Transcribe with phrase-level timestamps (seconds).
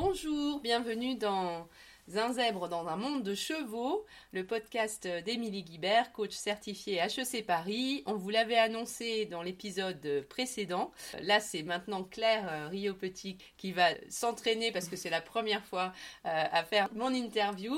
[0.00, 1.66] Bonjour, bienvenue dans
[2.14, 8.04] un zèbre dans un monde de chevaux, le podcast d'Émilie Guibert, coach certifié HEC Paris.
[8.06, 10.92] On vous l'avait annoncé dans l'épisode précédent.
[11.20, 15.64] Là, c'est maintenant Claire euh, Rio Petit qui va s'entraîner parce que c'est la première
[15.64, 15.92] fois
[16.26, 17.74] euh, à faire mon interview.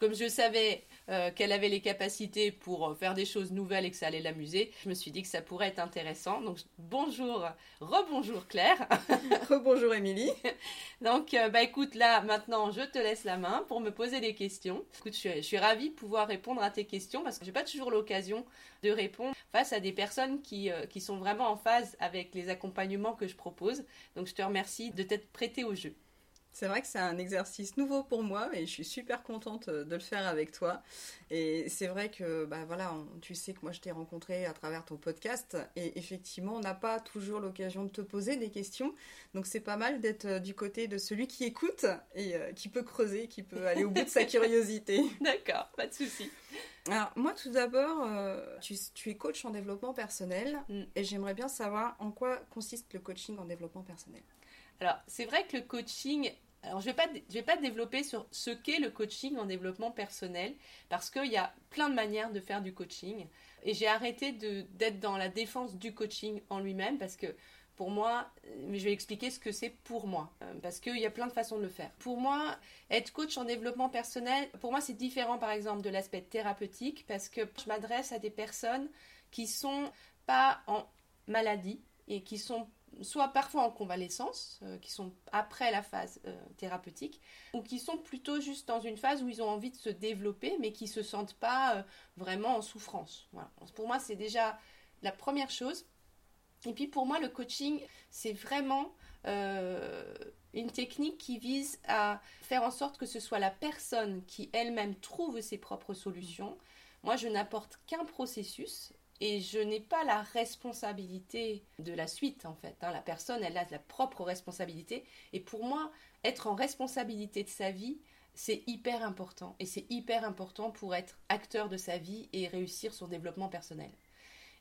[0.00, 3.96] Comme je savais euh, qu'elle avait les capacités pour faire des choses nouvelles et que
[3.96, 6.40] ça allait l'amuser, je me suis dit que ça pourrait être intéressant.
[6.40, 7.48] Donc bonjour,
[7.80, 8.88] rebonjour Claire.
[9.50, 10.30] rebonjour Émilie.
[11.00, 14.84] Donc bah écoute, là maintenant je te laisse la main pour me poser des questions.
[14.98, 17.90] Écoute, je suis, ravie de pouvoir répondre à tes questions parce que j'ai pas toujours
[17.90, 18.44] l'occasion
[18.82, 22.48] de répondre face à des personnes qui, euh, qui sont vraiment en phase avec les
[22.48, 23.84] accompagnements que je propose.
[24.16, 25.94] Donc je te remercie de t'être prêté au jeu.
[26.52, 29.84] C'est vrai que c'est un exercice nouveau pour moi et je suis super contente euh,
[29.84, 30.82] de le faire avec toi.
[31.30, 34.84] Et c'est vrai que, bah voilà, tu sais que moi je t'ai rencontré à travers
[34.84, 38.94] ton podcast et effectivement, on n'a pas toujours l'occasion de te poser des questions.
[39.34, 42.68] Donc c'est pas mal d'être euh, du côté de celui qui écoute et euh, qui
[42.68, 45.02] peut creuser, qui peut aller au bout de sa curiosité.
[45.20, 46.30] D'accord, pas de souci.
[46.88, 48.08] Alors moi tout d'abord,
[48.60, 50.82] tu, es coach en développement personnel mm.
[50.96, 54.22] et j'aimerais bien savoir en quoi consiste le coaching en développement personnel.
[54.80, 56.94] Alors, c'est vrai que le coaching, alors je ne
[57.30, 60.54] vais, pas, développer sur ce qu'est le coaching en développement personnel,
[60.88, 63.26] parce qu'il y a plein de manières de faire du coaching.
[63.62, 67.34] Et j'ai arrêté d'être dans la défense du coaching en lui-même, parce que
[67.76, 68.30] pour moi,
[68.66, 71.26] mais je vais expliquer ce que c'est pour moi, euh, parce qu'il y a plein
[71.26, 71.90] de façons de le faire.
[71.92, 72.58] Pour moi,
[72.90, 77.30] être coach en développement personnel, pour moi c'est différent par exemple de l'aspect thérapeutique, parce
[77.30, 78.90] que je m'adresse à des personnes
[79.30, 79.90] qui sont
[80.26, 80.84] pas en
[81.26, 82.68] maladie et qui sont
[83.02, 87.20] soit parfois en convalescence, euh, qui sont après la phase euh, thérapeutique,
[87.54, 90.56] ou qui sont plutôt juste dans une phase où ils ont envie de se développer,
[90.60, 91.82] mais qui ne se sentent pas euh,
[92.16, 93.28] vraiment en souffrance.
[93.74, 94.58] Pour moi, c'est déjà
[95.02, 95.86] la première chose.
[96.66, 97.80] Et puis pour moi, le coaching,
[98.10, 98.92] c'est vraiment
[99.24, 104.94] une technique qui vise à faire en sorte que ce soit la personne qui elle-même
[104.94, 106.56] trouve ses propres solutions.
[107.02, 112.54] Moi, je n'apporte qu'un processus et je n'ai pas la responsabilité de la suite en
[112.54, 112.76] fait.
[112.82, 112.90] Hein.
[112.90, 115.04] La personne, elle a sa propre responsabilité.
[115.32, 115.90] Et pour moi,
[116.24, 117.98] être en responsabilité de sa vie,
[118.34, 119.56] c'est hyper important.
[119.58, 123.90] Et c'est hyper important pour être acteur de sa vie et réussir son développement personnel.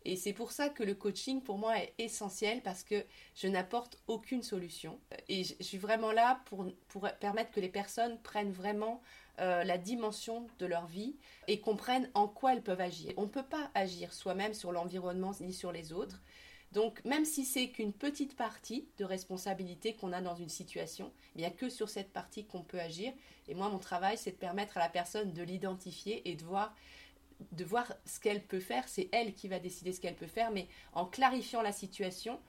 [0.05, 3.05] Et c'est pour ça que le coaching, pour moi, est essentiel parce que
[3.35, 4.99] je n'apporte aucune solution.
[5.27, 6.65] Et je suis vraiment là pour
[7.19, 9.01] permettre que les personnes prennent vraiment
[9.39, 11.15] euh, la dimension de leur vie
[11.47, 13.13] et comprennent en quoi elles peuvent agir.
[13.17, 16.21] On ne peut pas agir soi-même sur l'environnement ni sur les autres.
[16.71, 21.39] Donc même si c'est qu'une petite partie de responsabilité qu'on a dans une situation, il
[21.39, 23.11] n'y a que sur cette partie qu'on peut agir.
[23.47, 26.75] Et moi, mon travail, c'est de permettre à la personne de l'identifier et de voir,
[27.51, 28.87] de voir ce qu'elle peut faire.
[28.87, 32.39] C'est elle qui va décider ce qu'elle peut faire, mais en clarifiant la situation,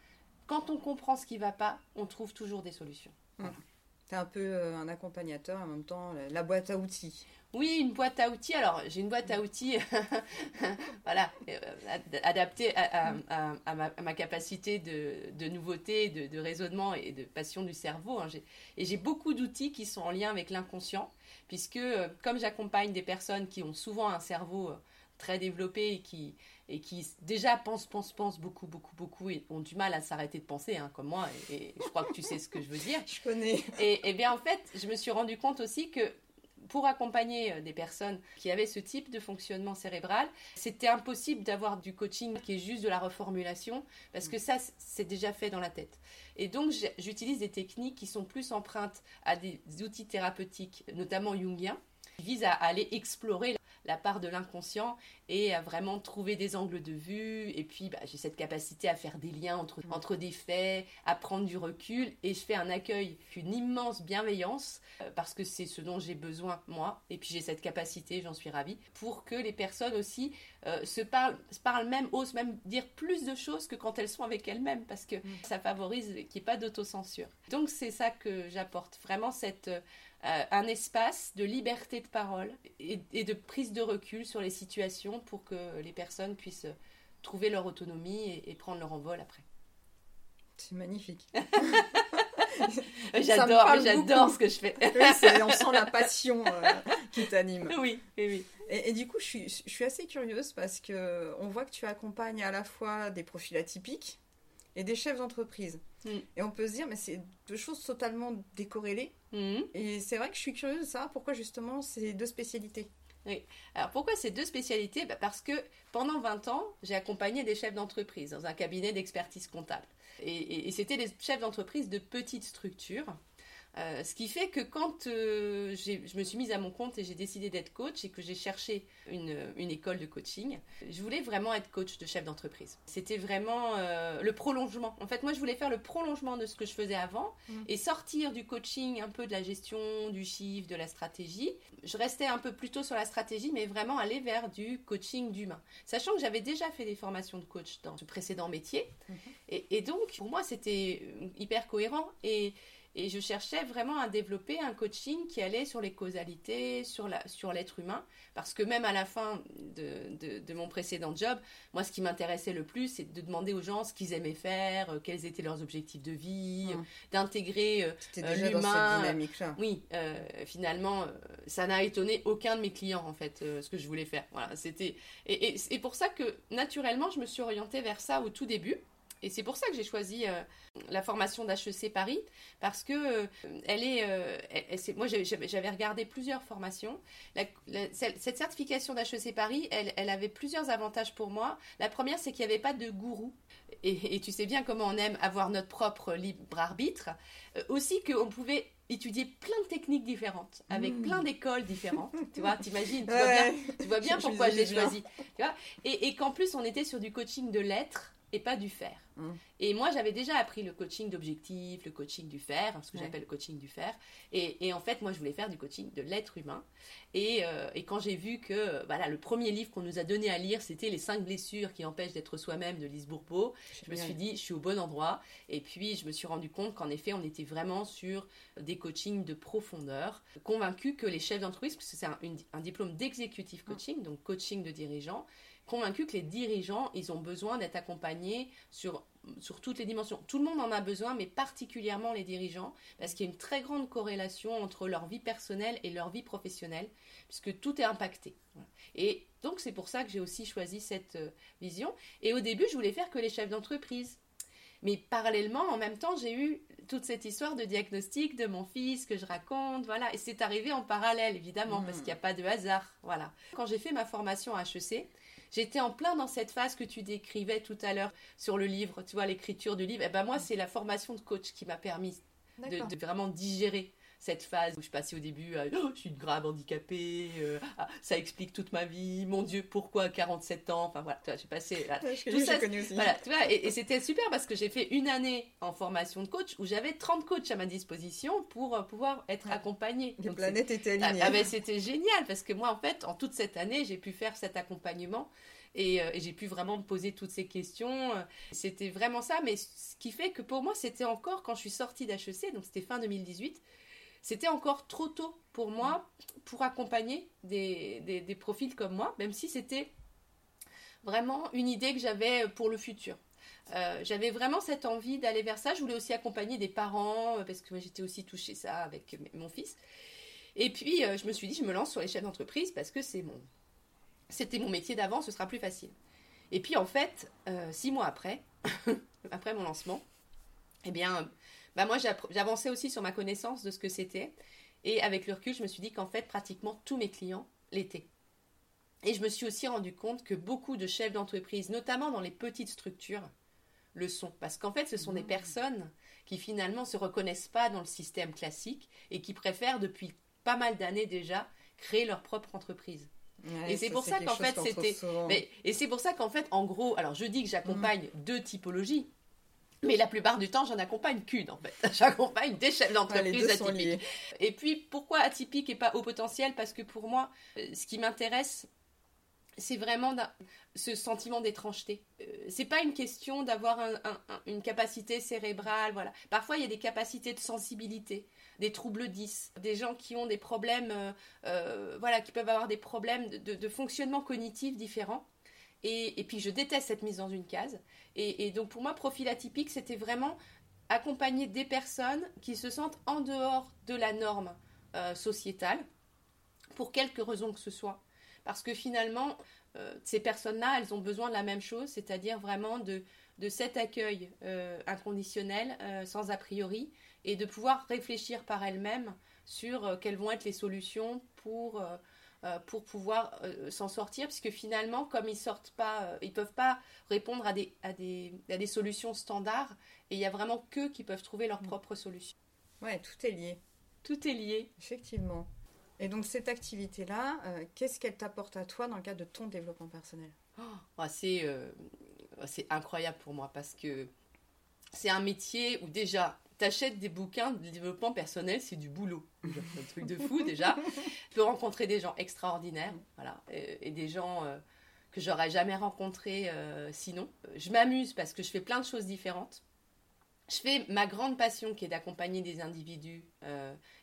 [0.46, 3.12] quand on comprend ce qui ne va pas, on trouve toujours des solutions.
[3.38, 3.48] Mmh
[4.16, 7.26] un peu euh, un accompagnateur en même temps la boîte à outils.
[7.52, 8.54] Oui, une boîte à outils.
[8.54, 9.76] Alors, j'ai une boîte à outils,
[11.04, 11.58] voilà, euh,
[12.22, 13.12] adaptée à,
[13.74, 18.20] ma, capacité de, nouveauté, de, raisonnement et de passion du cerveau.
[18.20, 18.28] Hein.
[18.76, 21.10] Et j'ai beaucoup d'outils qui sont en lien avec l'inconscient,
[21.48, 24.72] puisque euh, comme j'accompagne des personnes qui ont souvent un cerveau
[25.18, 26.36] très développés et qui,
[26.70, 30.38] et qui déjà pensent, pensent, pensent beaucoup, beaucoup, beaucoup et ont du mal à s'arrêter
[30.38, 31.28] de penser, hein, comme moi.
[31.50, 33.00] Et, je crois que tu sais ce que je veux dire.
[33.06, 33.62] je connais.
[33.80, 36.00] Et, et bien en fait, je me suis rendu compte aussi que
[36.68, 41.76] pour accompagner euh, des personnes qui avaient ce type de fonctionnement cérébral, c'était impossible d'avoir
[41.76, 45.60] du coaching qui est juste de la reformulation, parce que ça, c'est déjà fait dans
[45.60, 45.98] la tête.
[46.36, 51.78] Et donc, j'utilise des techniques qui sont plus empreintes à des outils thérapeutiques, notamment jungiens,
[52.16, 53.56] qui visent à aller explorer
[53.90, 54.96] la part de l'inconscient
[55.28, 57.50] et à vraiment trouver des angles de vue.
[57.50, 59.92] Et puis, bah, j'ai cette capacité à faire des liens entre, mm.
[59.92, 62.12] entre des faits, à prendre du recul.
[62.22, 66.14] Et je fais un accueil, une immense bienveillance, euh, parce que c'est ce dont j'ai
[66.14, 67.02] besoin, moi.
[67.10, 70.32] Et puis, j'ai cette capacité, j'en suis ravie, pour que les personnes aussi
[70.66, 74.08] euh, se, parlent, se parlent même, osent même dire plus de choses que quand elles
[74.08, 75.22] sont avec elles-mêmes, parce que mm.
[75.42, 77.28] ça favorise qu'il n'y ait pas d'autocensure.
[77.50, 79.66] Donc, c'est ça que j'apporte, vraiment cette...
[79.66, 79.80] Euh,
[80.24, 85.20] euh, un espace de liberté de parole et, de prise de recul sur les situations
[85.20, 86.66] pour que les personnes puissent
[87.22, 89.42] trouver leur autonomie et, prendre leur envol après.
[90.58, 91.26] C'est magnifique.
[93.14, 94.74] j'adore, j'adore ce que je fais.
[94.78, 96.72] oui, on sent la passion euh,
[97.12, 97.68] qui t'anime.
[97.78, 98.46] Oui, oui, oui.
[98.68, 101.86] Et, du coup, je suis, je suis assez curieuse parce que on voit que tu
[101.86, 104.20] accompagnes à la fois des profils atypiques
[104.76, 105.80] et des chefs d'entreprise.
[106.04, 106.18] Mm.
[106.36, 109.12] Et on peut se dire, mais c'est deux choses totalement décorrélées.
[109.32, 109.60] Mm.
[109.74, 112.90] Et c'est vrai que je suis curieuse de savoir pourquoi justement ces deux spécialités.
[113.26, 113.44] Oui.
[113.74, 115.04] Alors pourquoi ces deux spécialités?
[115.04, 115.52] Bah, Parce que
[115.92, 119.86] pendant 20 ans, j'ai accompagné des chefs d'entreprise dans un cabinet d'expertise comptable.
[120.22, 123.06] Et, et c'était des chefs d'entreprise de petites structures
[123.78, 127.04] Euh, ce qui fait que quand euh, je me suis mise à mon compte et
[127.04, 130.58] j'ai décidé d'être coach et que j'ai cherché une, une, école de coaching,
[130.88, 132.78] je voulais vraiment être coach de chef d'entreprise.
[132.86, 134.96] C'était vraiment euh, le prolongement.
[135.00, 137.52] En fait, moi, je voulais faire le prolongement de ce que je faisais avant mmh.
[137.68, 141.52] et sortir du coaching, un peu de la gestion, du chiffre, de la stratégie.
[141.84, 145.62] Je restais un peu plutôt sur la stratégie, mais vraiment aller vers du coaching d'humain.
[145.86, 148.90] Sachant que j'avais déjà fait des formations de coach dans ce précédent métier.
[149.08, 149.14] Mmh.
[149.50, 151.02] Et, et donc, pour moi, c'était
[151.38, 152.08] hyper cohérent.
[152.24, 152.52] Et
[152.94, 157.26] et je cherchais vraiment à développer un coaching qui allait sur les causalités, sur, la,
[157.28, 158.04] sur l'être humain.
[158.34, 161.38] Parce que même à la fin de, de, mon précédent job,
[161.72, 164.90] moi, ce qui m'intéressait le plus, c'est de demander aux gens ce qu'ils aimaient faire,
[164.90, 166.84] euh, quels étaient leurs objectifs de vie, mmh.
[167.12, 169.00] d'intégrer euh, euh l'humain.
[169.00, 169.54] dynamique-là.
[169.58, 170.14] Oui, euh,
[170.44, 171.06] finalement,
[171.46, 174.24] ça n'a étonné aucun de mes clients, en fait, ce que je voulais faire.
[174.32, 174.96] Voilà, c'était...
[175.26, 178.76] Et, et, pour ça que, naturellement, je me suis orientée vers ça au tout début.
[179.22, 180.42] Et c'est pour ça que j'ai choisi euh,
[180.88, 182.20] la formation d'HEC Paris,
[182.60, 183.26] parce que euh,
[183.66, 184.38] elle est, euh,
[184.96, 186.98] moi j'avais regardé plusieurs formations.
[187.92, 191.58] cette certification d'HEC Paris, elle, elle, avait plusieurs avantages pour moi.
[191.78, 193.34] La première, c'est qu'il n'y avait pas de gourou.
[193.82, 197.10] Et, tu sais bien comment on aime avoir notre propre libre arbitre.
[197.68, 201.02] aussi qu'on pouvait étudier plein de techniques différentes, avec mmh.
[201.02, 202.12] plein d'écoles différentes.
[202.34, 205.02] tu vois, t'imagines, tu, vois bien, tu vois bien pourquoi je l'ai choisi.
[205.36, 208.56] Tu vois et, et qu'en plus, on était sur du coaching de lettres et pas
[208.56, 208.98] du faire.
[209.16, 209.30] Mmh.
[209.58, 213.20] Et moi, j'avais déjà appris le coaching d'objectif, le coaching du faire, ce que j'appelle
[213.20, 213.94] le coaching du faire.
[214.32, 216.64] Et, en fait, moi, je voulais faire du coaching de l'être humain.
[217.12, 220.38] Et, euh, quand j'ai vu que voilà, le premier livre qu'on nous a donné à
[220.38, 223.54] lire, c'était Les cinq blessures qui empêchent d'être soi-même de Lise Bourbeau,
[223.84, 225.20] je me suis dit, je suis au bon endroit.
[225.48, 228.26] Et puis, je me suis rendu compte qu'en effet, on était vraiment sur
[228.58, 232.18] des coachings de profondeur, convaincu que les chefs d'entreprise, parce que c'est un,
[232.52, 235.26] un diplôme d'exécutif coaching, donc coaching de dirigeants,
[235.70, 239.06] convaincu que les dirigeants, ils ont besoin d'être accompagnés sur,
[239.40, 240.20] sur toutes les dimensions.
[240.26, 243.38] Tout le monde en a besoin, mais particulièrement les dirigeants, parce qu'il y a une
[243.38, 246.88] très grande corrélation entre leur vie personnelle et leur vie professionnelle,
[247.28, 248.34] puisque tout est impacté.
[248.96, 251.30] Et donc c'est pour ça que j'ai aussi choisi cette euh,
[251.60, 251.94] vision.
[252.20, 254.18] Et au début, je voulais faire que les chefs d'entreprise.
[254.82, 259.06] Mais parallèlement, en même temps, j'ai eu toute cette histoire de diagnostic de mon fils
[259.06, 260.12] que je raconte, voilà.
[260.14, 262.00] Et c'est arrivé en parallèle, évidemment, parce mmh.
[262.00, 263.30] qu'il n'y a pas de hasard, voilà.
[263.54, 265.06] Quand j'ai fait ma formation à HEC,
[265.50, 269.02] J'étais en plein dans cette phase que tu décrivais tout à l'heure sur le livre,
[269.02, 270.02] tu vois, l'écriture du livre.
[270.02, 272.22] Et eh ben moi, c'est la formation de coach qui m'a permis
[272.58, 277.30] de, vraiment digérer cette phase où je passais au début oh, je suis grave handicapée,
[277.38, 281.18] euh, ah, ça explique toute ma vie, mon Dieu, pourquoi à 47 ans Enfin voilà,
[281.26, 281.86] j'ai passé.
[282.30, 282.94] tout ça, aussi.
[282.94, 286.28] Voilà, tu vois, et, c'était super parce que j'ai fait une année en formation de
[286.28, 290.16] coach où j'avais 30 coachs à ma disposition pour euh, pouvoir être accompagnée.
[290.22, 291.22] Les planètes étaient alignées.
[291.22, 294.12] Ah, ben, c'était génial parce que moi, en fait, en toute cette année, j'ai pu
[294.12, 295.30] faire cet accompagnement.
[295.74, 298.12] Et, euh, et j'ai pu vraiment me poser toutes ces questions.
[298.52, 301.70] C'était vraiment ça, mais ce qui fait que pour moi, c'était encore quand je suis
[301.70, 303.62] sortie d'HEC, donc c'était fin 2018,
[304.22, 306.10] c'était encore trop tôt pour moi
[306.44, 309.92] pour accompagner des, des, profils comme moi, même si c'était
[311.04, 313.16] vraiment une idée que j'avais pour le futur.
[313.74, 315.74] Euh, j'avais vraiment cette envie d'aller vers ça.
[315.74, 319.48] Je voulais aussi accompagner des parents euh, parce que j'étais aussi touchée ça avec mon
[319.48, 319.76] fils.
[320.56, 322.90] Et puis euh, je me suis dit, je me lance sur les chefs d'entreprise parce
[322.90, 323.40] que c'est mon,
[324.28, 325.90] c'était mon métier d'avant, ce sera plus facile.
[326.52, 327.30] Et puis en fait,
[327.70, 328.42] six mois après,
[329.30, 330.02] après mon lancement,
[330.84, 331.30] eh bien,
[331.76, 331.98] bah moi
[332.30, 334.34] j'avançais aussi sur ma connaissance de ce que c'était.
[334.84, 338.08] Et avec le recul, je me suis dit qu'en fait, pratiquement tous mes clients l'étaient.
[339.02, 342.30] Et je me suis aussi rendu compte que beaucoup de chefs d'entreprise, notamment dans les
[342.30, 343.28] petites structures,
[343.94, 344.32] le sont.
[344.40, 345.26] Parce qu'en fait, ce sont des mmh.
[345.26, 345.90] personnes
[346.26, 350.76] qui finalement se reconnaissent pas dans le système classique et qui préfèrent depuis pas mal
[350.76, 353.10] d'années déjà créer leur propre entreprise.
[353.68, 354.96] et c'est pour ça qu'en fait c'était
[355.64, 358.22] et c'est pour ça qu'en fait en gros alors je dis que j'accompagne mmh.
[358.22, 359.08] deux typologies
[359.82, 361.74] mais la plupart du temps, j'en accompagne qu'une en fait.
[361.94, 364.02] J'accompagne des chefs d'entreprise atypiques.
[364.38, 366.54] Et puis pourquoi atypique et pas au potentiel?
[366.54, 368.66] Parce que pour moi, euh, ce qui m'intéresse,
[369.56, 370.16] c'est vraiment
[370.74, 372.02] ce sentiment d'étrangeté.
[372.20, 373.78] Euh, c'est pas une question d'avoir
[374.46, 376.12] une capacité cérébrale, voilà.
[376.30, 378.26] Parfois, il y a des capacités de sensibilité,
[378.58, 382.76] des troubles 10, des gens qui ont des problèmes, euh, voilà, qui peuvent avoir des
[382.76, 385.29] problèmes de fonctionnement cognitif différents.
[385.82, 387.78] Et, puis je déteste cette mise dans une case.
[388.16, 390.36] Et, donc pour moi, profil atypique, c'était vraiment
[390.88, 394.54] accompagner des personnes qui se sentent en dehors de la norme
[394.96, 395.78] euh, sociétale,
[396.74, 398.02] pour quelque raison que ce soit.
[398.44, 399.38] Parce que finalement,
[399.76, 403.04] euh, ces personnes-là, elles ont besoin de la même chose, c'est-à-dire vraiment de,
[403.48, 406.92] cet accueil euh, inconditionnel, sans a priori,
[407.24, 409.14] et de pouvoir réfléchir par elles-mêmes
[409.46, 411.82] sur quelles vont être les solutions pour
[412.44, 416.52] euh, pour pouvoir euh, s'en sortir, puisque finalement, comme ils sortent pas, euh, ils peuvent
[416.52, 419.76] pas répondre à des, à des, à des solutions standards,
[420.10, 421.66] et il y a vraiment qu'eux qui peuvent trouver leur mm.
[421.66, 422.36] propre solution.
[422.82, 423.60] Ouais, tout est lié.
[424.02, 424.72] Tout est lié.
[424.78, 425.46] Effectivement.
[425.98, 427.38] Et donc cette activité-là,
[427.74, 430.30] qu'est-ce qu'elle t'apporte à toi dans le cadre de ton développement personnel?
[430.58, 431.70] Oh, C'est euh,
[432.46, 434.08] c'est incroyable pour moi parce que
[434.92, 439.26] c'est un métier où déjà, t'achètes des bouquins de développement personnel, c'est du boulot.
[439.42, 440.76] C'est un truc de fou déjà.
[441.30, 444.58] Tu peux rencontrer des gens extraordinaires, voilà, et, des gens euh,
[445.10, 446.50] que j'aurais jamais rencontrés
[446.92, 447.28] sinon.
[447.56, 449.64] Je m'amuse parce que je fais plein de choses différentes.
[450.48, 453.24] Je fais ma grande passion qui est d'accompagner des individus,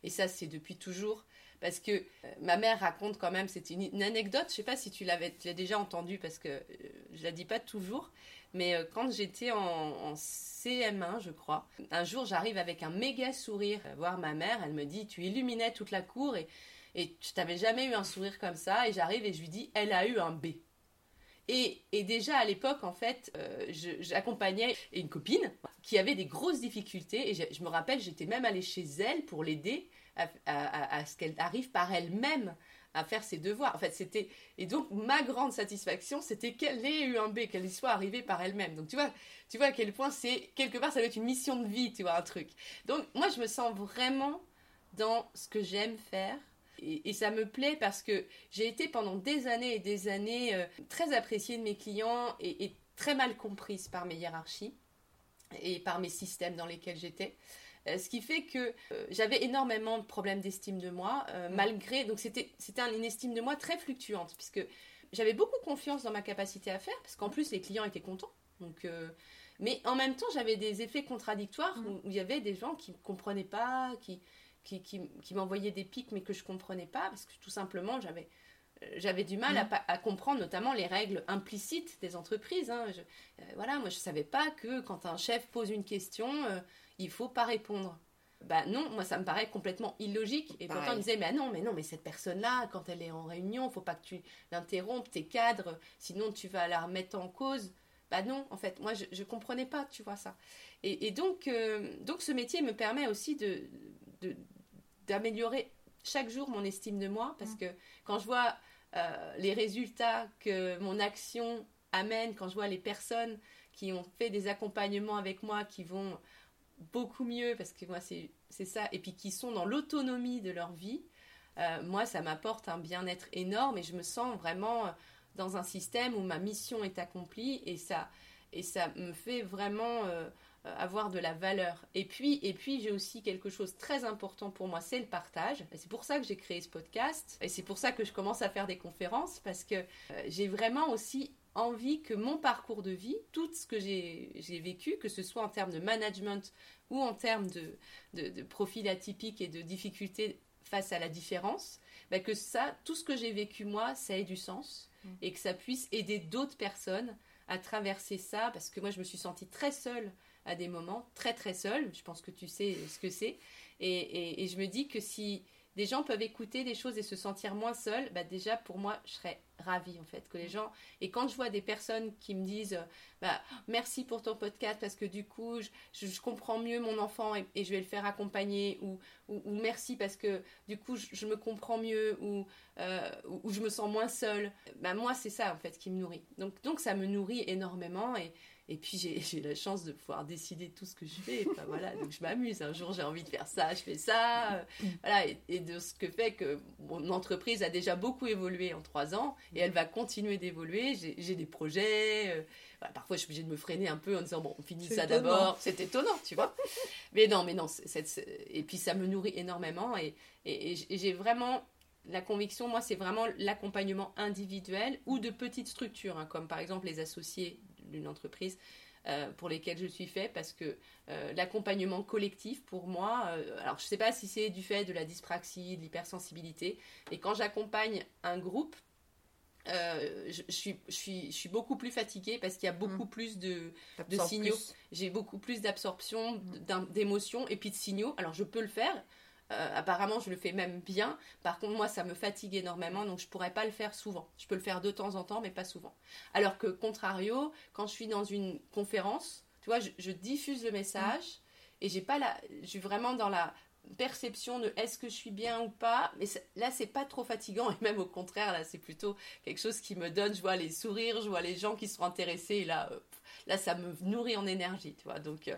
[0.03, 1.25] et ça c'est depuis toujours
[1.59, 2.03] parce que euh,
[2.41, 5.79] ma mère raconte quand même, c'est une, anecdote, je sais pas si tu l'avais déjà
[5.79, 8.11] entendu parce que je euh, je la dis pas toujours,
[8.54, 13.80] mais euh, quand j'étais en, CM1, je crois, un jour j'arrive avec un méga sourire
[13.98, 16.48] voir ma mère, elle me dit tu illuminais toute la cour et,
[16.96, 19.72] et tu t'avais jamais eu un sourire comme ça et j'arrive et je lui dis
[19.74, 20.48] elle a eu un B.
[21.50, 23.32] Et, et, déjà à l'époque, en fait,
[24.01, 25.50] j'accompagnais une copine
[25.82, 27.30] qui avait des grosses difficultés.
[27.30, 29.89] Et je, je me rappelle, j'étais même allée chez elle pour l'aider
[30.46, 32.56] à, ce qu'elle arrive par elle-même
[32.94, 33.75] à faire ses devoirs.
[33.75, 37.65] En fait, c'était et donc ma grande satisfaction, c'était qu'elle ait eu un B, qu'elle
[37.65, 38.75] y soit arrivée par elle-même.
[38.75, 39.12] Donc tu vois,
[39.50, 41.94] tu vois à quel point c'est quelque part ça doit être une mission de vie,
[41.94, 42.50] tu vois un truc.
[42.86, 44.41] Donc moi je me sens vraiment
[44.94, 46.38] dans ce que j'aime faire.
[46.79, 50.63] Et, ça me plaît parce que j'ai été pendant des années et des années euh,
[50.89, 54.75] très appréciée de mes clients et très mal comprise par mes hiérarchies
[55.62, 57.36] et par mes systèmes dans lesquels j'étais.
[57.88, 61.56] Euh, ce qui fait que euh, j'avais énormément de problèmes d'estime de moi, euh, mm.
[61.56, 62.03] malgré.
[62.06, 62.50] Donc c'était
[62.94, 64.65] une estime de moi très fluctuante, puisque
[65.13, 68.32] j'avais beaucoup confiance dans ma capacité à faire, parce qu'en plus les clients étaient contents.
[68.60, 68.88] Donc,
[69.60, 71.88] mais en même temps, j'avais des effets contradictoires mm.
[71.88, 74.22] où, il y avait des gens qui ne comprenaient pas, qui,
[74.63, 78.01] qui, qui, m'envoyaient des pics, mais que je ne comprenais pas, parce que tout simplement,
[78.01, 78.27] j'avais
[78.98, 79.70] j'avais du mal mm.
[79.88, 82.70] à, comprendre notamment les règles implicites des entreprises.
[82.70, 82.86] Hein.
[83.56, 86.29] voilà, moi je savais pas que quand un chef pose une question,
[86.98, 88.00] il faut pas répondre.
[88.42, 90.56] Bah non, moi ça me paraît complètement illogique.
[90.60, 93.24] Et pourtant on disait, mais non, mais non, mais cette personne-là, quand elle est en
[93.24, 97.74] réunion, faut pas que tu l'interrompes, tes cadres, sinon tu vas la remettre en cause.
[98.12, 100.38] Bah non, en fait, moi je, je comprenais pas, tu vois ça.
[100.84, 103.68] Et, donc, euh, donc ce métier me permet aussi de,
[105.08, 105.72] d'améliorer
[106.04, 107.58] chaque jour mon estime de moi, parce mm.
[107.58, 107.66] que
[108.06, 108.56] quand je vois
[108.96, 113.39] euh, les résultats que mon action amène, quand je vois les personnes
[113.74, 116.18] qui ont fait des accompagnements avec moi, qui vont
[116.93, 120.72] beaucoup mieux, parce que moi c'est ça, et puis qui sont dans l'autonomie de leur
[120.72, 121.01] vie,
[121.57, 124.91] euh, moi ça m'apporte un bien-être énorme et je me sens vraiment euh,
[125.36, 128.10] dans un système où ma mission est accomplie et ça,
[128.53, 130.29] et ça me fait vraiment euh,
[130.63, 131.86] avoir de la valeur.
[131.96, 135.62] Et puis, et puis j'ai aussi quelque chose très important pour moi, c'est le partage.
[135.72, 138.13] Et c'est pour ça que j'ai créé ce podcast et c'est pour ça que je
[138.13, 139.84] commence à faire des conférences parce que
[140.27, 145.09] j'ai vraiment aussi envie que mon parcours de vie, tout ce que j'ai vécu, que
[145.09, 146.53] ce soit en termes de management
[146.89, 147.77] ou en termes de,
[148.13, 151.79] de, profil atypique et de difficultés face à la différence,
[152.11, 155.09] bah, que ça, tout ce que j'ai vécu moi, ça ait du sens mm.
[155.21, 159.03] et que ça puisse aider d'autres personnes à traverser ça, parce que moi je me
[159.03, 160.11] suis sentie très seule
[160.45, 163.39] à des moments, très très seule, je pense que tu sais ce que c'est,
[163.79, 165.43] et, et je me dis que si
[165.77, 168.99] des gens peuvent écouter des choses et se sentir moins seuls, bah déjà pour moi,
[169.05, 170.71] je serais ravie en fait que les gens
[171.01, 172.79] et quand je vois des personnes qui me disent
[173.21, 175.59] bah merci pour ton podcast parce que du coup
[175.93, 180.15] je, comprends mieux mon enfant et, je vais le faire accompagner ou, ou, merci parce
[180.15, 182.17] que du coup je, me comprends mieux
[182.79, 184.51] euh, ou, ou je me sens moins seule.
[184.77, 186.24] Bah moi c'est ça en fait qui me nourrit.
[186.38, 188.33] Donc donc ça me nourrit énormément et
[188.69, 191.47] et puis j'ai la chance de pouvoir décider tout ce que je fais.
[191.67, 192.62] voilà, donc je m'amuse.
[192.62, 194.65] Un jour j'ai envie de faire ça, je fais ça.
[195.01, 199.15] Voilà, et, de ce que fait que mon entreprise a déjà beaucoup évolué en trois
[199.15, 200.95] ans et elle va continuer d'évoluer.
[201.17, 202.38] J'ai des projets.
[202.38, 202.41] Euh,
[202.93, 205.05] parfois je suis obligée de me freiner un peu en disant bon, on finit ça
[205.05, 205.57] d'abord.
[205.59, 206.55] C'est étonnant, tu vois.
[207.13, 207.67] mais non, mais non.
[208.50, 211.63] et puis ça me nourrit énormément et, et j'ai vraiment
[212.09, 216.86] la conviction, moi, c'est vraiment l'accompagnement individuel ou de petites structures, hein, comme par exemple
[216.86, 218.58] les associés d'une entreprise
[219.08, 220.77] euh, pour lesquelles je suis fait parce que
[221.08, 224.84] euh, l'accompagnement collectif pour moi, euh, alors je ne sais pas si c'est du fait
[224.84, 226.77] de la dyspraxie, de l'hypersensibilité,
[227.12, 228.75] et quand j'accompagne un groupe,
[229.65, 233.10] je, suis, je, suis, je suis beaucoup plus fatiguée parce qu'il y a beaucoup mmh.
[233.10, 233.74] plus de,
[234.10, 234.56] de signaux.
[234.94, 236.86] J'ai beaucoup plus d'absorption, mmh.
[236.91, 238.13] d'émotions et puis de signaux.
[238.17, 239.03] Alors je peux le faire,
[239.51, 241.18] euh, apparemment, je le fais même bien.
[241.42, 244.30] Par contre, moi, ça me fatigue énormément, donc je pourrais pas le faire souvent.
[244.38, 245.96] Je peux le faire de temps en temps, mais pas souvent.
[246.34, 251.24] Alors que, contrario, quand je suis dans une conférence, tu vois, je, diffuse le message
[251.24, 251.42] mm.
[251.82, 253.54] et j'ai pas la, je suis vraiment dans la
[253.96, 256.12] perception de est-ce que je suis bien ou pas.
[256.20, 256.25] Mais
[256.56, 259.96] là, c'est pas trop fatigant et même au contraire, là, c'est plutôt quelque chose qui
[259.96, 260.36] me donne.
[260.36, 262.89] Je vois les sourires, je vois les gens qui sont intéressés et là.
[262.92, 263.00] Euh,
[263.46, 265.20] Là, ça me nourrit en énergie, tu vois.
[265.20, 265.50] Donc,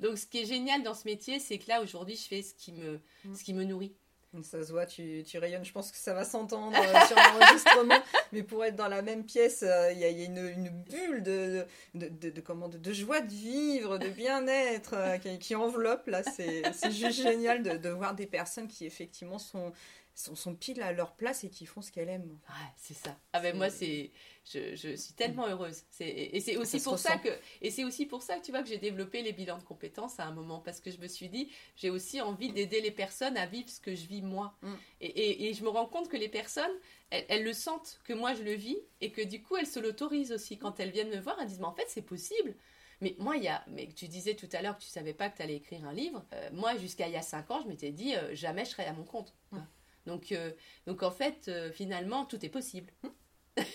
[0.00, 2.54] donc ce qui est génial dans ce métier, c'est que là, aujourd'hui, je fais ce
[2.54, 3.34] qui me, mm.
[3.34, 3.94] ce qui me nourrit.
[4.42, 5.64] Ça se voit, tu, tu, rayonnes.
[5.64, 8.00] Je pense que ça va s'entendre euh, sur l'enregistrement.
[8.32, 11.64] mais pour être dans la même pièce, euh, il y, a, une, une bulle de,
[11.94, 16.06] de, de, de, comment, de, joie de vivre, de bien-être euh, qui, qui, enveloppe.
[16.08, 19.72] Là, c'est juste génial de, voir des personnes qui effectivement sont,
[20.14, 22.38] sont, sont, pile à leur place et qui font ce qu'elles aiment.
[22.48, 23.16] Ouais, c'est ça.
[23.32, 24.10] Ah ben moi, c'est
[24.44, 25.82] je, je, suis tellement heureuse.
[26.00, 27.28] Et c'est aussi pour ça que
[27.62, 30.20] et c'est aussi pour ça que tu vois que j'ai développé les bilans de compétences
[30.20, 33.36] à un moment parce que je me suis dit j'ai aussi envie d'aider les personnes
[33.36, 34.54] à vivre ce que je vis moi.
[34.62, 34.74] Mm.
[35.00, 36.72] Et, et, je me rends compte que les personnes
[37.10, 40.32] elles, le sentent que moi je le vis et que du coup elles se l'autorisent
[40.32, 42.54] aussi quand elles viennent me voir elles disent mais en fait c'est possible.
[43.00, 45.28] Mais moi, il y a, mais tu disais tout à l'heure que tu savais pas
[45.28, 46.24] que tu allais écrire un livre.
[46.32, 48.84] Euh, moi, jusqu'à il y a cinq ans, je m'étais dit euh, jamais je serai
[48.86, 49.34] à mon compte.
[49.50, 49.58] Mm.
[50.06, 50.52] Donc, euh,
[50.86, 52.92] donc en fait, finalement, tout est possible.
[53.02, 53.08] Mm.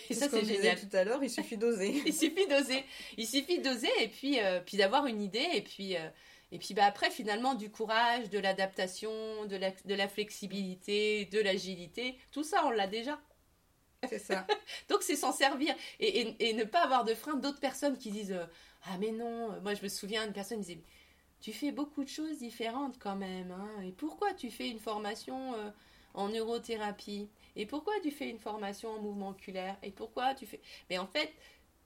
[0.10, 0.80] Et ça, c'est génial.
[0.80, 2.02] tout à l'heure, il suffit d'oser.
[2.06, 2.84] il suffit d'oser.
[3.18, 5.48] Il suffit d'oser et puis, euh, puis d'avoir une idée.
[5.54, 6.10] Et puis, euh,
[6.52, 11.40] et puis bah, après, finalement, du courage, de l'adaptation, de la, de la flexibilité, de
[11.40, 12.18] l'agilité.
[12.32, 13.20] Tout ça, on l'a déjà.
[14.10, 14.46] C'est ça.
[14.90, 15.74] Donc, c'est s'en servir.
[16.00, 18.46] Et, et, et, ne pas avoir de frein d'autres personnes qui disent euh,
[18.84, 19.62] Ah, mais non.
[19.62, 20.82] Moi, je me souviens, une personne disait
[21.40, 23.52] Tu fais beaucoup de choses différentes quand même.
[23.52, 25.54] Hein, et pourquoi tu fais une formation
[26.14, 27.30] en neurothérapie?
[27.56, 29.78] Et pourquoi tu fais une formation en mouvement oculaire?
[29.84, 30.62] Et pourquoi tu fais?
[30.90, 31.32] Mais en fait,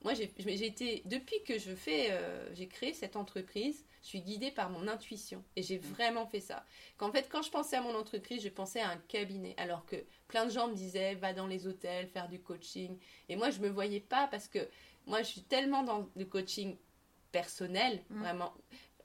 [0.02, 4.50] moi j'ai été depuis que je fais, euh, j'ai créé cette entreprise, je suis guidée
[4.50, 5.82] par mon intuition et j'ai mm.
[5.82, 6.64] vraiment fait ça.
[6.98, 9.96] Qu'en fait, quand je pensais à mon entreprise, je pensais à un cabinet, alors que
[10.28, 12.98] plein de gens me disaient va dans les hôtels faire du coaching.
[13.28, 14.68] Et moi je me voyais pas parce que
[15.06, 16.76] moi je suis tellement dans le coaching
[17.32, 18.20] personnel, mm.
[18.20, 18.54] vraiment.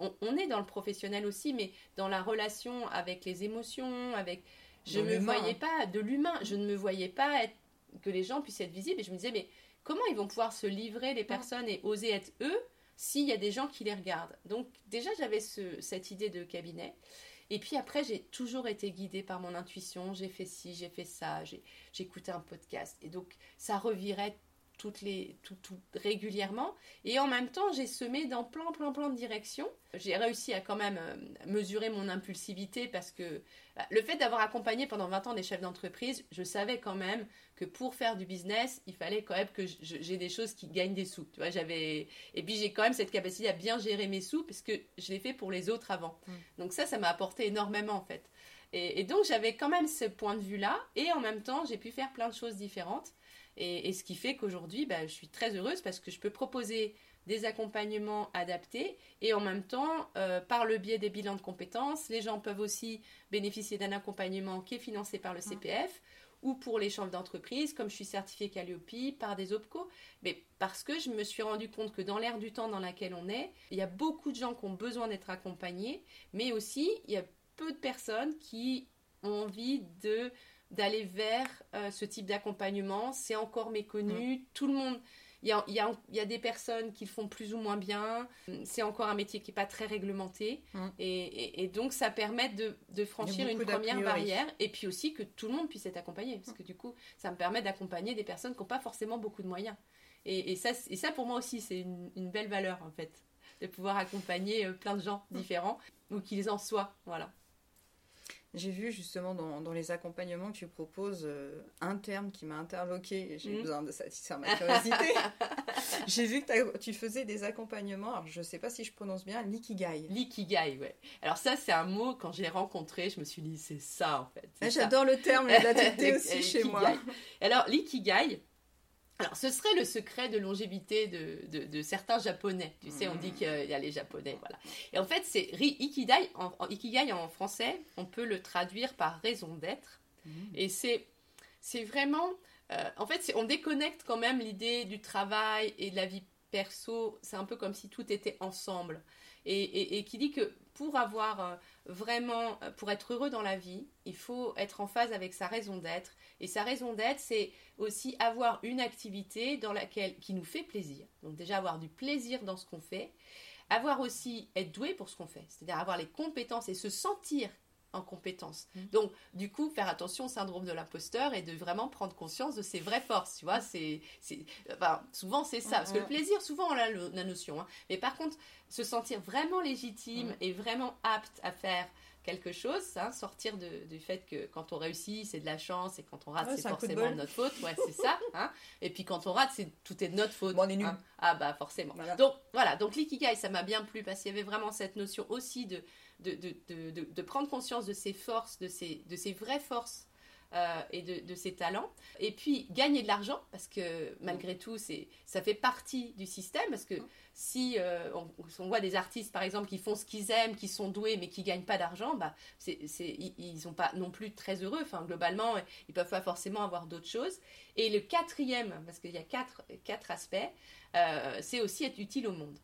[0.02, 4.44] On, on, est dans le professionnel aussi, mais dans la relation avec les émotions, avec
[4.86, 6.38] je ne me voyais pas de l'humain.
[6.44, 7.56] Je ne me voyais pas être,
[8.02, 9.00] que les gens puissent être visibles.
[9.00, 9.48] Et je me disais, mais
[9.84, 12.60] comment ils vont pouvoir se livrer, les personnes, et oser être eux
[12.96, 14.38] s'il y a des gens qui les regardent?
[14.46, 16.96] Donc, déjà, j'avais cette idée de cabinet.
[17.52, 20.14] Et puis après, j'ai toujours été guidée par mon intuition.
[20.14, 21.64] J'ai fait ci, j'ai fait ça, j'ai
[21.98, 22.98] écouté un podcast.
[23.02, 24.38] Et donc, ça revirait
[24.80, 26.74] toutes les, tout, tout, régulièrement.
[27.04, 29.70] Et en même temps, j'ai semé dans plein, plein, plein de directions.
[29.94, 31.16] J'ai réussi à quand même euh,
[31.46, 33.44] mesurer mon impulsivité parce que
[33.76, 37.28] bah, le fait d'avoir accompagné pendant 20 ans des chefs d'entreprise, je savais quand même
[37.58, 40.94] que pour faire du business, il fallait quand même que j'ai des choses qui gagnent
[40.94, 41.26] des sous.
[41.34, 44.44] Tu vois, j'avais et puis j'ai quand même cette capacité à bien gérer mes sous
[44.44, 46.18] parce que je l'ai fait pour les autres avant.
[46.26, 46.34] Mm.
[46.60, 48.24] Donc ça, ça m'a apporté énormément en fait.
[48.72, 51.66] Et, et donc j'avais quand même ce point de vue là et en même temps,
[51.66, 53.12] j'ai pu faire plein de choses différentes.
[53.58, 56.96] Et, ce qui fait qu'aujourd'hui, bah, je suis très heureuse parce que je peux proposer
[57.28, 62.10] des accompagnements adaptés et en même temps, euh, par le biais des bilans de compétences,
[62.10, 65.50] les gens peuvent aussi bénéficier d'un accompagnement qui est financé par le mmh.
[65.50, 66.02] CPF
[66.42, 69.90] ou pour les chambres d'entreprise, comme je suis certifiée Calliope, par des OPCO,
[70.24, 73.14] mais parce que je me suis rendu compte que dans l'ère du temps dans laquelle
[73.14, 76.90] on est, il y a beaucoup de gens qui ont besoin d'être accompagnés, mais aussi
[77.08, 77.26] il y a
[77.58, 78.88] peu de personnes qui
[79.22, 80.32] ont envie de
[80.72, 83.12] d'aller vers euh, ce type d'accompagnement.
[83.14, 84.46] C'est encore méconnu.
[84.54, 85.00] Tout le monde.
[85.42, 87.78] Il y a, y, a, y a, des personnes qui le font plus ou moins
[87.78, 88.28] bien.
[88.66, 90.62] C'est encore un métier qui n'est pas très réglementé.
[90.98, 94.46] Et, et, donc, ça permet de, de franchir une première barrière.
[94.60, 96.40] Et puis aussi que tout le monde puisse être accompagné.
[96.40, 99.42] Parce que du coup, ça me permet d'accompagner des personnes qui n'ont pas forcément beaucoup
[99.42, 99.78] de moyens.
[100.26, 103.24] Et, et, ça, pour moi aussi, c'est une, une, belle valeur, en fait.
[103.62, 105.80] De pouvoir accompagner euh, plein de gens différents,
[106.12, 106.96] ou qu'ils en soient.
[107.06, 107.32] Voilà.
[108.56, 112.56] J'ai vu justement dans, dans, les accompagnements que tu proposes euh, un terme qui m'a
[112.56, 113.38] interloqué.
[113.38, 113.62] J'ai mmh.
[113.62, 115.14] besoin de satisfaire ma curiosité.
[116.08, 118.12] J'ai vu que tu faisais des accompagnements.
[118.12, 120.08] Alors je ne sais pas si je prononce bien l'ikigai.
[120.10, 120.96] L'ikigai, ouais.
[121.22, 124.22] Alors ça c'est un mot quand je l'ai rencontré, je me suis dit c'est ça
[124.22, 124.50] en fait.
[124.62, 126.94] Ah, j'adore le terme, il a aussi chez moi.
[127.42, 128.42] Alors l'ikigai,
[129.20, 132.74] alors, ce serait le secret de longévité de, de, certains japonais.
[132.82, 134.58] Tu sais, on dit qu'il y a les japonais, voilà.
[134.94, 139.56] Et en fait, c'est ikigai en, ikigai en français, on peut le traduire par raison
[139.56, 140.00] d'être.
[140.26, 140.32] Mmh.
[140.56, 141.06] Et c'est,
[141.60, 142.30] c'est vraiment,
[142.72, 147.20] euh, en fait, on déconnecte quand même l'idée du travail et de la vie perso.
[147.22, 149.04] C'est un peu comme si tout était ensemble.
[149.46, 151.56] Et, et, qui dit que pour avoir euh,
[151.88, 155.46] vraiment, euh, pour être heureux dans la vie, il faut être en phase avec sa
[155.46, 156.16] raison d'être.
[156.40, 161.06] Et sa raison d'être, c'est aussi avoir une activité dans laquelle qui nous fait plaisir.
[161.22, 163.12] Donc déjà avoir du plaisir dans ce qu'on fait,
[163.70, 167.50] avoir aussi être doué pour ce qu'on fait, c'est-à-dire avoir les compétences et se sentir
[167.94, 168.68] en compétences.
[168.76, 168.86] Mmh.
[168.92, 172.62] Donc, du coup, faire attention au syndrome de l'imposteur et de vraiment prendre conscience de
[172.62, 173.38] ses vraies forces.
[173.38, 174.02] Tu vois, c'est,
[174.74, 175.78] enfin, souvent c'est ça.
[175.78, 177.60] Parce que le plaisir, souvent on a la notion.
[177.60, 177.68] Hein.
[177.90, 178.38] Mais par contre,
[178.70, 181.88] se sentir vraiment légitime et vraiment apte à faire
[182.24, 186.00] quelque chose, hein, sortir de, du fait que quand on réussit, c'est de la chance
[186.00, 187.54] et quand on rate, Ouais, c'est forcément de notre faute.
[187.64, 188.20] Ouais, c'est ça.
[188.34, 188.52] hein.
[188.82, 190.56] Et puis quand on rate, c'est tout est de notre faute.
[190.56, 190.86] Bon, on est nul.
[190.86, 190.98] hein.
[191.18, 191.94] Ah bah forcément.
[191.96, 192.16] Voilà.
[192.18, 195.26] Donc voilà, donc l'ikigai, ça m'a bien plu parce qu'il y avait vraiment cette notion
[195.30, 195.82] aussi de,
[196.20, 200.10] de, prendre conscience de ses forces, de ses, vraies forces.
[200.54, 201.92] euh, et de, ses talents.
[202.20, 206.68] Et puis gagner de l'argent, parce que malgré tout, ça fait partie du système.
[206.72, 206.96] Parce que
[207.34, 210.90] si euh, on, voit des artistes, par exemple, qui font ce qu'ils aiment, qui sont
[210.90, 214.64] doués, mais qui gagnent pas d'argent, bah, c'est, c'est, ils sont pas non plus très
[214.64, 214.80] heureux.
[214.82, 215.54] Enfin, globalement,
[215.88, 217.38] ils peuvent pas forcément avoir d'autres choses.
[217.76, 220.36] Et le quatrième, parce qu'il y a quatre, quatre aspects,
[220.96, 222.58] euh, c'est aussi être utile au monde.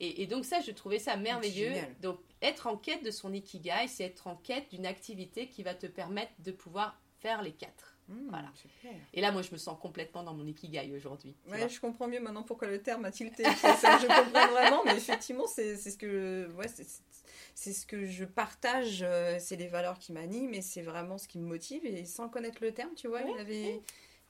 [0.00, 1.72] Et, et donc ça, je trouvais ça merveilleux.
[2.00, 5.74] Donc être en quête de son ikigai, c'est être en quête d'une activité qui va
[5.74, 7.96] te permettre de pouvoir faire les quatre.
[8.08, 8.50] Mmh, Voilà.
[8.54, 8.90] super.
[9.14, 11.36] Et là, moi, je me sens complètement dans mon ikigai aujourd'hui.
[11.46, 13.44] Ouais, je comprends mieux maintenant pourquoi le terme a tilté.
[13.44, 19.02] Ça, je comprends vraiment, mais effectivement, c'est ce que, ouais, c'est- ce que je partage.
[19.02, 21.86] euh, C'est les valeurs qui m'animent et c'est vraiment ce qui me motive.
[21.86, 23.82] Et sans connaître le terme, tu vois, Ouais, il avait,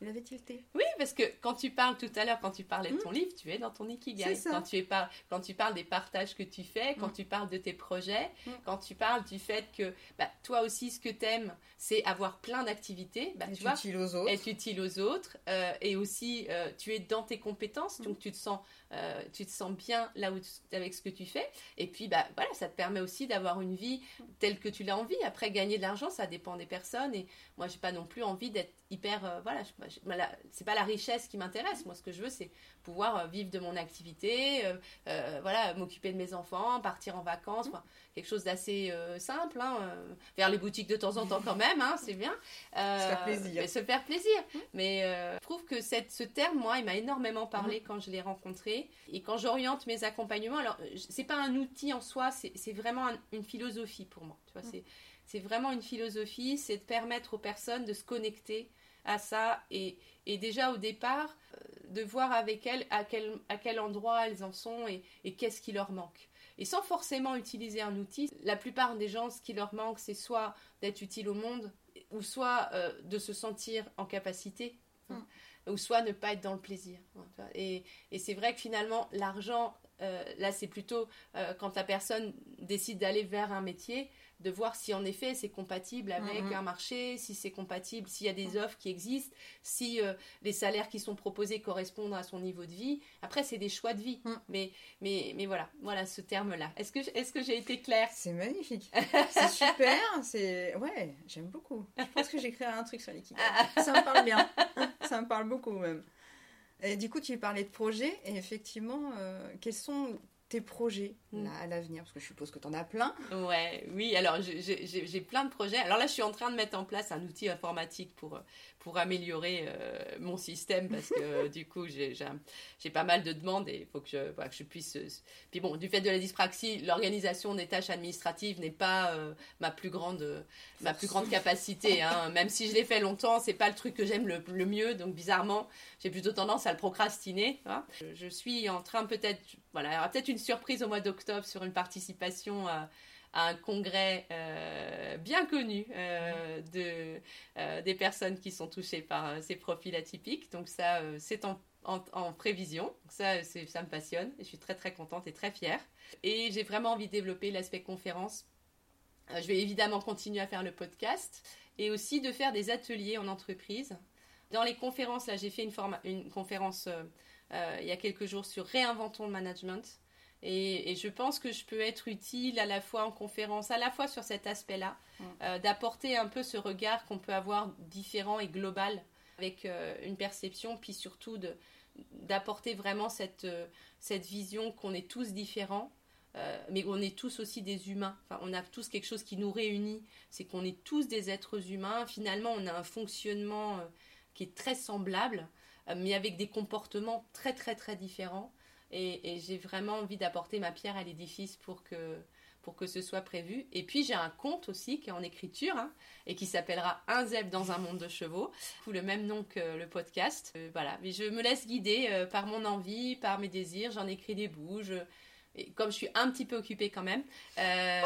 [0.03, 0.65] il avait tilté.
[0.75, 3.33] Oui, parce que quand tu parles tout à l'heure, quand tu parlais de ton livre,
[3.35, 4.35] tu es dans ton ikigai.
[4.35, 4.51] Ça.
[4.51, 7.12] Quand tu, es par- quand tu parles des partages que tu fais, quand Mm.
[7.15, 8.51] tu parles de tes projets, Mm.
[8.65, 12.38] quand tu parles du fait que bah, toi aussi, ce que tu aimes, c'est avoir
[12.41, 13.33] plein d'activités.
[13.37, 14.31] Bah, Être tu vois, utile aux autres.
[14.31, 18.31] être utile aux autres euh, et aussi euh, tu es dans tes compétences donc tu
[18.31, 18.61] te sens
[18.93, 22.09] euh, tu te sens bien là où tu- avec ce que tu fais et puis
[22.09, 24.01] bah voilà ça te permet aussi d'avoir une vie
[24.38, 27.67] telle que tu l'as envie après gagner de l'argent ça dépend des personnes et moi
[27.69, 31.26] j'ai pas non plus envie d'être hyper euh, voilà je- voilà, c'est pas la richesse
[31.28, 32.50] qui m'intéresse moi ce que je veux c'est
[32.85, 34.74] pouvoir euh, vivre de mon activité euh,
[35.09, 37.83] euh, voilà m'occuper de mes enfants partir en vacances enfin,
[38.14, 39.78] quelque chose d'assez euh, simple hein,
[40.37, 42.35] faire les boutiques de temps en temps quand même hein, c'est bien
[42.74, 42.78] Se
[43.09, 43.52] faire plaisir.
[43.62, 44.38] mais se faire plaisir
[44.74, 48.11] mais euh, je trouve que cette, ce terme, moi, il m'a énormément parlé quand je
[48.11, 48.88] l'ai rencontré.
[49.11, 53.09] Et quand j'oriente mes accompagnements, alors, c'est pas un outil en soi, c'est c'est vraiment
[53.09, 54.37] un- une philosophie pour moi.
[54.46, 54.85] Tu vois, c'est-
[55.26, 58.70] c'est vraiment une philosophie, c'est de permettre aux personnes de se connecter
[59.05, 59.62] à ça.
[59.71, 61.59] Et, et déjà, au départ, euh,
[61.91, 65.61] de voir avec elles à quel, à quel endroit elles en sont et, et qu'est-ce
[65.61, 66.29] qui leur manque.
[66.59, 70.15] Et sans forcément utiliser un outil, la plupart des gens, ce qui leur manque, c'est
[70.15, 71.73] soit d'être utile au monde,
[72.11, 74.79] ou soit euh, de se sentir en capacité,
[75.11, 75.27] hein,
[75.67, 76.99] ou soit ne pas être dans le plaisir.
[77.17, 77.27] hein.
[77.55, 82.35] Et, et c'est vrai que finalement, l'argent, euh, là, c'est plutôt euh, quand la personne
[82.59, 84.11] décide d'aller vers un métier,
[84.42, 86.52] de voir si en effet c'est compatible avec Mhm.
[86.55, 90.52] un marché, si c'est compatible, s'il y a des offres qui existent, si euh, les
[90.52, 93.00] salaires qui sont proposés correspondent à son niveau de vie.
[93.22, 94.20] Après, c'est des choix de vie.
[94.24, 94.40] Mhm.
[94.48, 96.70] Mais, mais, mais voilà, voilà ce terme-là.
[96.76, 98.09] Est-ce que, est-ce que j'ai été claire?
[98.12, 98.90] C'est magnifique.
[99.31, 99.98] C'est super.
[100.22, 101.87] C'est ouais, j'aime beaucoup.
[101.96, 103.40] Je pense que j'écrirai un truc sur l'ikigai.
[103.76, 104.48] Ça me parle bien.
[105.09, 106.05] Ça me parle beaucoup même.
[106.83, 111.14] Et du coup, tu parlais de projets et effectivement, euh, quels sont tes projets?
[111.33, 113.14] Là, à l'avenir Parce que je suppose que tu en as plein.
[113.33, 115.79] Ouais, oui, alors j'ai plein de projets.
[115.79, 118.40] Alors là, je suis en train de mettre en place un outil informatique pour, euh,
[118.79, 122.14] pour améliorer euh, mon système parce que du coup, j'ai
[122.92, 124.97] pas mal de demandes et il faut que je, que je puisse.
[124.97, 125.09] euh,
[125.51, 129.71] Puis bon, du fait de la dyspraxie, l'organisation des tâches administratives n'est pas euh, ma
[129.71, 130.42] plus grande, euh,
[130.83, 132.03] ma plus grande capacité.
[132.03, 132.29] hein.
[132.35, 134.95] Même si je l'ai fait longtemps, c'est pas le truc que j'aime le, le mieux.
[134.95, 135.68] Donc bizarrement,
[136.01, 137.61] j'ai plutôt tendance à le procrastiner.
[138.14, 139.40] je suis en train peut-être,
[139.73, 142.88] voilà, il y aura peut-être une surprise au mois d'octobre sur une participation à,
[143.32, 147.20] à un congrès euh, bien connu euh, de,
[147.58, 150.50] euh, des personnes qui sont touchées par ces profils atypiques.
[150.52, 152.94] Donc ça, c'est en, en- en prévision.
[153.08, 155.80] Ça, c'est- ça me passionne et je suis très très contente et très fière.
[156.22, 158.44] Et j'ai vraiment envie de développer l'aspect conférence.
[159.35, 161.42] Je vais évidemment continuer à faire le podcast
[161.78, 163.96] et aussi de faire des ateliers en entreprise.
[164.50, 165.64] Dans les conférences, là, j'ai fait
[166.04, 166.87] une, conférence
[167.80, 170.02] il y a quelques jours sur réinventons le management.
[170.42, 173.78] Et, et je pense que je peux être utile à la fois en conférence, à
[173.78, 175.24] la fois sur cet aspect-là, Mm.
[175.42, 179.02] euh, d'apporter un peu ce regard qu'on peut avoir différent et global
[179.38, 181.37] avec euh, une perception, puis surtout
[182.12, 183.66] d'apporter vraiment cette, euh,
[183.98, 185.92] cette vision qu'on est tous différents,
[186.70, 188.16] mais on est tous aussi des humains.
[188.24, 191.70] Enfin, on a tous quelque chose qui nous réunit, c'est qu'on est tous des êtres
[191.70, 192.07] humains.
[192.07, 193.78] Finalement, on a un fonctionnement
[194.33, 195.46] qui est très semblable,
[195.94, 198.50] mais avec des comportements très très très différents.
[198.92, 202.16] Et, et j'ai vraiment envie d'apporter ma pierre à l'édifice pour que,
[202.62, 203.66] pour que ce soit prévu.
[203.72, 205.90] Et puis j'ai un conte aussi qui est en écriture hein,
[206.26, 208.52] et qui s'appellera Un zèbre dans un monde de chevaux,
[208.85, 210.52] sous le même nom que le podcast.
[210.57, 213.92] Euh, voilà, mais je me laisse guider euh, par mon envie, par mes désirs.
[213.92, 214.83] J'en écris des bouts.
[214.83, 215.02] je-
[215.55, 217.24] Et comme je suis un petit peu occupée quand même,
[217.59, 218.00] euh,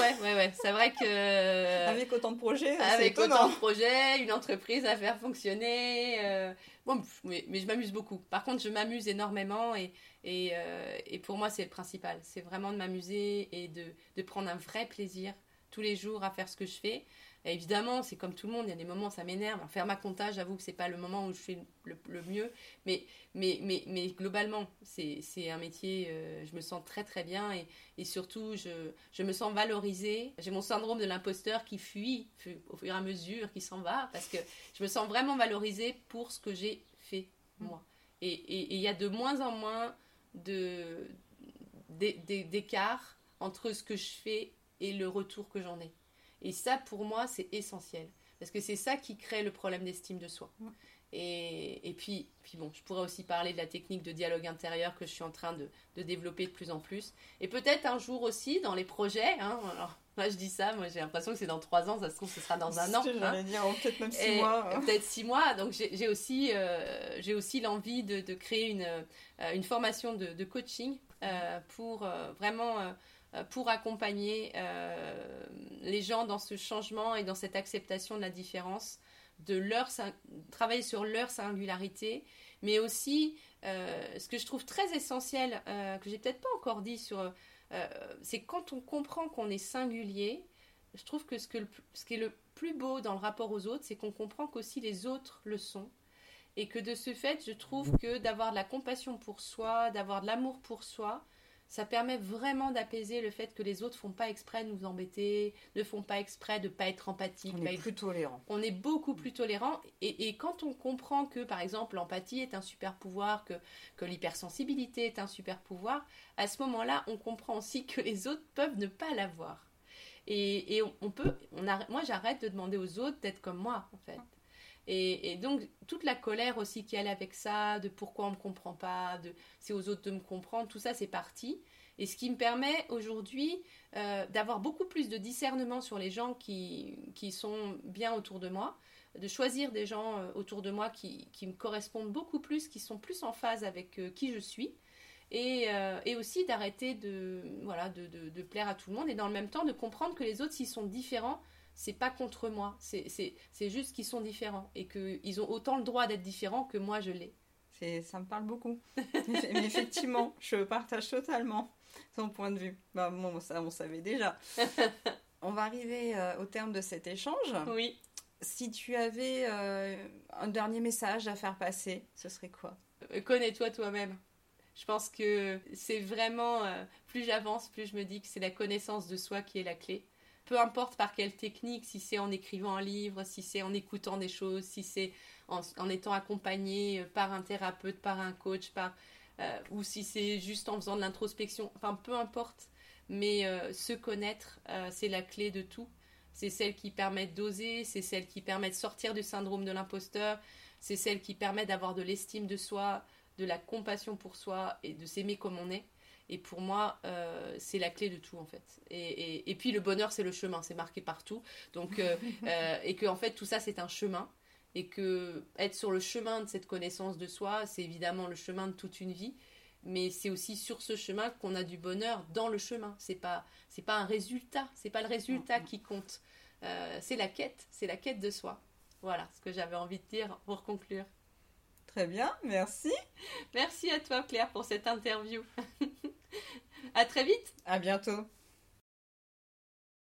[0.00, 4.30] ouais, ouais, ouais, c'est vrai que Avec autant de projets, avec autant de projets, une
[4.32, 6.18] entreprise à faire fonctionner.
[6.24, 6.52] euh,
[6.86, 8.18] bon, mais, mais je m'amuse beaucoup.
[8.30, 9.92] Par contre, je m'amuse énormément et,
[10.24, 12.18] et, euh, et pour moi, c'est le principal.
[12.22, 15.34] C'est vraiment de m'amuser et de, prendre un vrai plaisir
[15.70, 17.04] tous les jours à faire ce que je fais.
[17.46, 19.58] évidemment, c'est comme tout le monde, il y a des moments où ça m'énerve.
[19.70, 22.52] Faire ma comptage, j'avoue que c'est pas le moment où je fais le, mieux.
[22.84, 23.06] Mais,
[24.16, 28.92] globalement, c'est un métier, euh, je me sens très très bien et, et surtout, je,
[29.12, 30.34] je, me sens valorisée.
[30.38, 32.28] J'ai mon syndrome de l'imposteur qui fuit
[32.68, 34.38] au fur et à mesure, qui s'en va, parce que
[34.74, 37.82] je me sens vraiment valorisée pour ce que j'ai fait, moi.
[38.24, 39.96] Et il y a de moins en moins
[41.90, 45.92] d'écart entre ce que je fais et le retour que j'en ai.
[46.42, 48.08] Et ça, pour moi, c'est essentiel.
[48.38, 50.52] Parce que c'est ça qui crée le problème d'estime de soi.
[51.12, 54.96] Et, et, puis, puis bon, je pourrais aussi parler de la technique de dialogue intérieur
[54.96, 57.12] que je suis en train de, de développer de plus en plus.
[57.40, 59.38] Et peut-être un jour aussi dans les projets.
[59.38, 62.10] Hein, alors, moi je dis ça, moi j'ai l'impression que c'est dans trois ans, ça
[62.10, 63.02] se trouve ce sera dans un an.
[63.22, 63.42] Hein.
[63.42, 64.70] dire, peut-être même six mois.
[64.70, 64.80] Hein.
[64.80, 65.54] Peut-être six mois.
[65.54, 70.26] Donc j'ai aussi, euh, j'ai aussi l'envie de, de, créer une, euh, une formation de,
[70.26, 72.06] de coaching euh, pour
[72.38, 72.94] vraiment
[73.48, 74.52] pour accompagner
[75.80, 78.98] les gens dans ce changement et dans cette acceptation de la différence,
[79.38, 79.88] de leur
[80.50, 82.24] travailler sur leur singularité,
[82.60, 85.62] mais aussi ce que je trouve très essentiel,
[86.02, 87.32] que j'ai peut-être pas encore dit sur,
[88.22, 90.44] c'est quand on comprend qu'on est singulier,
[90.94, 91.58] je trouve que ce, que
[91.94, 94.80] ce qui est le plus beau dans le rapport aux autres, c'est qu'on comprend qu'aussi
[94.80, 95.90] les autres le sont.
[96.56, 100.20] Et que de ce fait, je trouve que d'avoir de la compassion pour soi, d'avoir
[100.20, 101.24] de l'amour pour soi,
[101.72, 105.54] ça permet vraiment d'apaiser le fait que les autres font pas exprès de nous embêter,
[105.74, 107.54] ne font pas exprès de pas être empathiques.
[107.58, 108.44] On est plus tolérant.
[108.48, 109.80] On est beaucoup plus tolérant.
[110.02, 113.54] Et, quand on comprend que, par exemple, l'empathie est un super pouvoir, que,
[113.96, 116.04] que l'hypersensibilité est un super pouvoir,
[116.36, 119.66] à ce moment-là, on comprend aussi que les autres peuvent ne pas l'avoir.
[120.26, 124.20] Et, on, peut, on moi, j'arrête de demander aux autres d'être comme moi, en fait.
[124.88, 128.40] Et, donc, toute la colère aussi qui allait avec ça, de pourquoi on ne me
[128.40, 131.60] comprend pas, de c'est aux autres de me comprendre, tout ça, c'est parti.
[131.98, 133.62] Et ce qui me permet aujourd'hui
[133.96, 138.48] euh, d'avoir beaucoup plus de discernement sur les gens qui, qui, sont bien autour de
[138.48, 138.76] moi,
[139.18, 142.80] de choisir des gens euh, autour de moi qui, qui, me correspondent beaucoup plus, qui
[142.80, 144.74] sont plus en phase avec euh, qui je suis.
[145.34, 145.68] Et,
[146.04, 149.32] et aussi d'arrêter de, voilà, de, de, plaire à tout le monde et dans le
[149.32, 151.40] même temps de comprendre que les autres, s'ils sont différents,
[151.74, 156.06] c'est pas contre moi, c'est juste qu'ils sont différents et qu'ils ont autant le droit
[156.06, 157.34] d'être différents que moi je l'ai.
[158.02, 158.80] Ça me parle beaucoup.
[159.28, 161.74] Mais effectivement, je partage totalement
[162.14, 162.78] ton point de vue.
[162.94, 164.38] Bah, bon, ça, on savait déjà.
[165.42, 167.52] on va arriver euh, au terme de cet échange.
[167.68, 168.00] Oui.
[168.40, 169.96] Si tu avais euh,
[170.30, 172.76] un dernier message à faire passer, ce serait quoi?
[173.12, 174.16] Euh, Connais-toi toi-même.
[174.74, 176.62] Je pense que c'est vraiment,
[177.06, 179.74] plus j'avance, plus je me dis que c'est la connaissance de soi qui est la
[179.74, 180.06] clé
[180.44, 184.16] peu importe par quelle technique, si c'est en écrivant un livre, si c'est en écoutant
[184.16, 185.12] des choses, si c'est
[185.48, 188.94] en, étant accompagné euh, par un thérapeute, par un coach, par,
[189.40, 192.68] euh, ou si c'est juste en faisant de l'introspection, enfin peu importe,
[193.08, 195.88] mais euh, se connaître, c'est la clé de tout.
[196.32, 200.38] C'est celle qui permet d'oser, c'est celle qui permet de sortir du syndrome de l'imposteur,
[200.80, 203.04] c'est celle qui permet d'avoir de l'estime de soi,
[203.38, 205.84] de la compassion pour soi et de s'aimer comme on est.
[206.32, 208.80] Et pour moi, euh, c'est la clé de tout en fait.
[208.88, 211.42] Et, et, puis le bonheur, c'est le chemin, c'est marqué partout.
[211.74, 212.16] Donc, euh,
[212.46, 214.30] euh, et que en fait, tout ça, c'est un chemin.
[214.74, 218.66] Et que être sur le chemin de cette connaissance de soi, c'est évidemment le chemin
[218.66, 219.34] de toute une vie.
[219.82, 222.94] Mais c'est aussi sur ce chemin qu'on a du bonheur dans le chemin.
[222.98, 224.70] C'est pas, c'est pas un résultat.
[224.74, 226.22] C'est pas le résultat qui compte.
[226.62, 227.66] c'est la quête.
[227.70, 228.58] C'est la quête de soi.
[229.02, 231.04] Voilà ce que j'avais envie de dire pour conclure.
[231.88, 232.92] Très bien, merci.
[233.52, 235.42] Merci à toi Claire pour cette interview.
[236.94, 237.54] à très vite.
[237.64, 238.26] À bientôt.